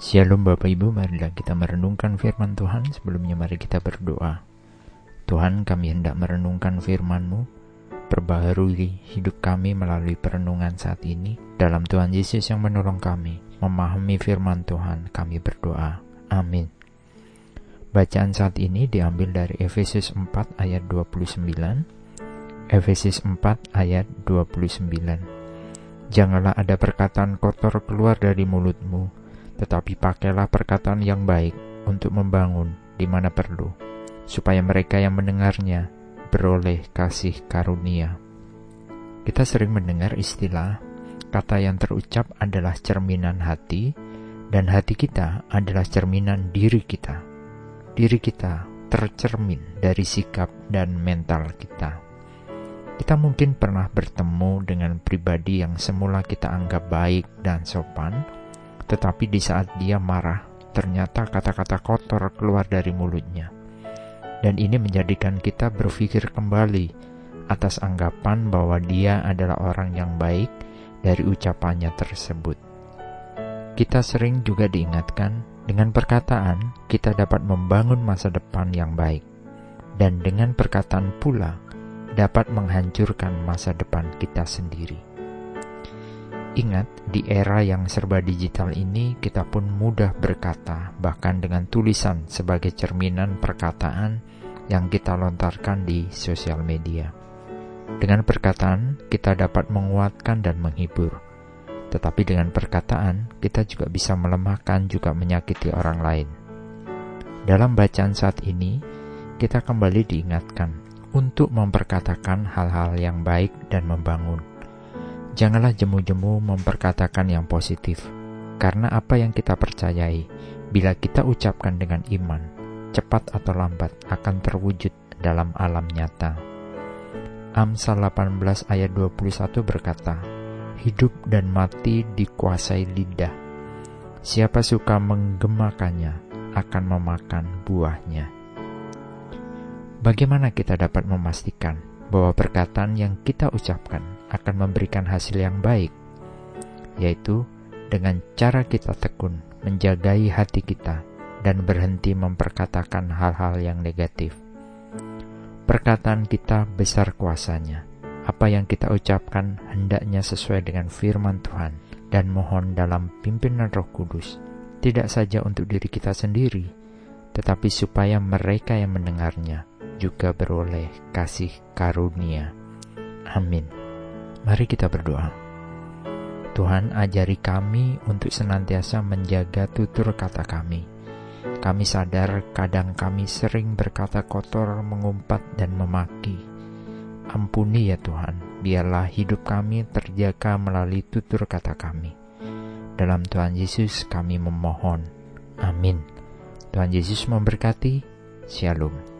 [0.00, 2.88] Shalom Bapak Ibu, marilah kita merenungkan firman Tuhan.
[2.88, 4.40] Sebelumnya mari kita berdoa.
[5.28, 7.44] Tuhan kami hendak merenungkan firman-Mu,
[8.08, 11.36] perbaharui hidup kami melalui perenungan saat ini.
[11.56, 16.00] Dalam Tuhan Yesus yang menolong kami, memahami firman Tuhan, kami berdoa.
[16.32, 16.72] Amin.
[17.90, 22.70] Bacaan saat ini diambil dari Efesus 4 ayat 29.
[22.70, 23.38] Efesus 4
[23.74, 25.40] ayat 29.
[26.10, 29.19] Janganlah ada perkataan kotor keluar dari mulutmu,
[29.60, 31.52] tetapi pakailah perkataan yang baik
[31.84, 33.68] untuk membangun di mana perlu
[34.24, 35.92] supaya mereka yang mendengarnya
[36.30, 38.16] beroleh kasih karunia.
[39.26, 40.80] Kita sering mendengar istilah
[41.28, 43.92] kata yang terucap adalah cerminan hati,
[44.50, 47.22] dan hati kita adalah cerminan diri kita.
[47.94, 52.02] Diri kita tercermin dari sikap dan mental kita.
[52.98, 58.26] Kita mungkin pernah bertemu dengan pribadi yang semula kita anggap baik dan sopan,
[58.90, 60.42] tetapi di saat dia marah,
[60.74, 63.60] ternyata kata-kata kotor keluar dari mulutnya
[64.40, 66.92] dan ini menjadikan kita berpikir kembali
[67.52, 70.48] atas anggapan bahwa dia adalah orang yang baik
[71.04, 72.56] dari ucapannya tersebut.
[73.76, 79.24] Kita sering juga diingatkan dengan perkataan kita dapat membangun masa depan yang baik,
[79.96, 81.56] dan dengan perkataan pula
[82.16, 85.09] dapat menghancurkan masa depan kita sendiri.
[86.50, 92.74] Ingat, di era yang serba digital ini, kita pun mudah berkata, bahkan dengan tulisan sebagai
[92.74, 94.18] cerminan perkataan
[94.66, 97.14] yang kita lontarkan di sosial media.
[98.02, 101.22] Dengan perkataan, kita dapat menguatkan dan menghibur,
[101.94, 106.28] tetapi dengan perkataan, kita juga bisa melemahkan, juga menyakiti orang lain.
[107.46, 108.82] Dalam bacaan saat ini,
[109.38, 110.70] kita kembali diingatkan
[111.14, 114.49] untuk memperkatakan hal-hal yang baik dan membangun
[115.40, 118.04] Janganlah jemu-jemu memperkatakan yang positif,
[118.60, 120.28] karena apa yang kita percayai,
[120.68, 122.44] bila kita ucapkan dengan iman,
[122.92, 126.36] cepat atau lambat akan terwujud dalam alam nyata.
[127.56, 130.20] Amsal 18 ayat 21 berkata,
[130.84, 133.32] Hidup dan mati dikuasai lidah.
[134.20, 136.20] Siapa suka menggemakannya
[136.52, 138.28] akan memakan buahnya.
[140.04, 141.80] Bagaimana kita dapat memastikan
[142.12, 145.90] bahwa perkataan yang kita ucapkan akan memberikan hasil yang baik,
[146.96, 147.44] yaitu
[147.90, 151.02] dengan cara kita tekun menjagai hati kita
[151.42, 154.36] dan berhenti memperkatakan hal-hal yang negatif.
[155.66, 157.86] Perkataan kita besar kuasanya.
[158.26, 161.72] Apa yang kita ucapkan hendaknya sesuai dengan firman Tuhan
[162.12, 164.38] dan mohon dalam pimpinan Roh Kudus,
[164.84, 166.68] tidak saja untuk diri kita sendiri,
[167.32, 169.66] tetapi supaya mereka yang mendengarnya
[169.96, 172.52] juga beroleh kasih karunia.
[173.30, 173.79] Amin.
[174.40, 175.28] Mari kita berdoa.
[176.56, 180.82] Tuhan ajari kami untuk senantiasa menjaga tutur kata kami.
[181.60, 186.36] Kami sadar kadang kami sering berkata kotor, mengumpat, dan memaki.
[187.30, 192.16] Ampuni ya Tuhan, biarlah hidup kami terjaga melalui tutur kata kami.
[192.96, 195.04] Dalam Tuhan Yesus kami memohon.
[195.60, 196.00] Amin.
[196.72, 198.02] Tuhan Yesus memberkati.
[198.48, 199.19] Shalom.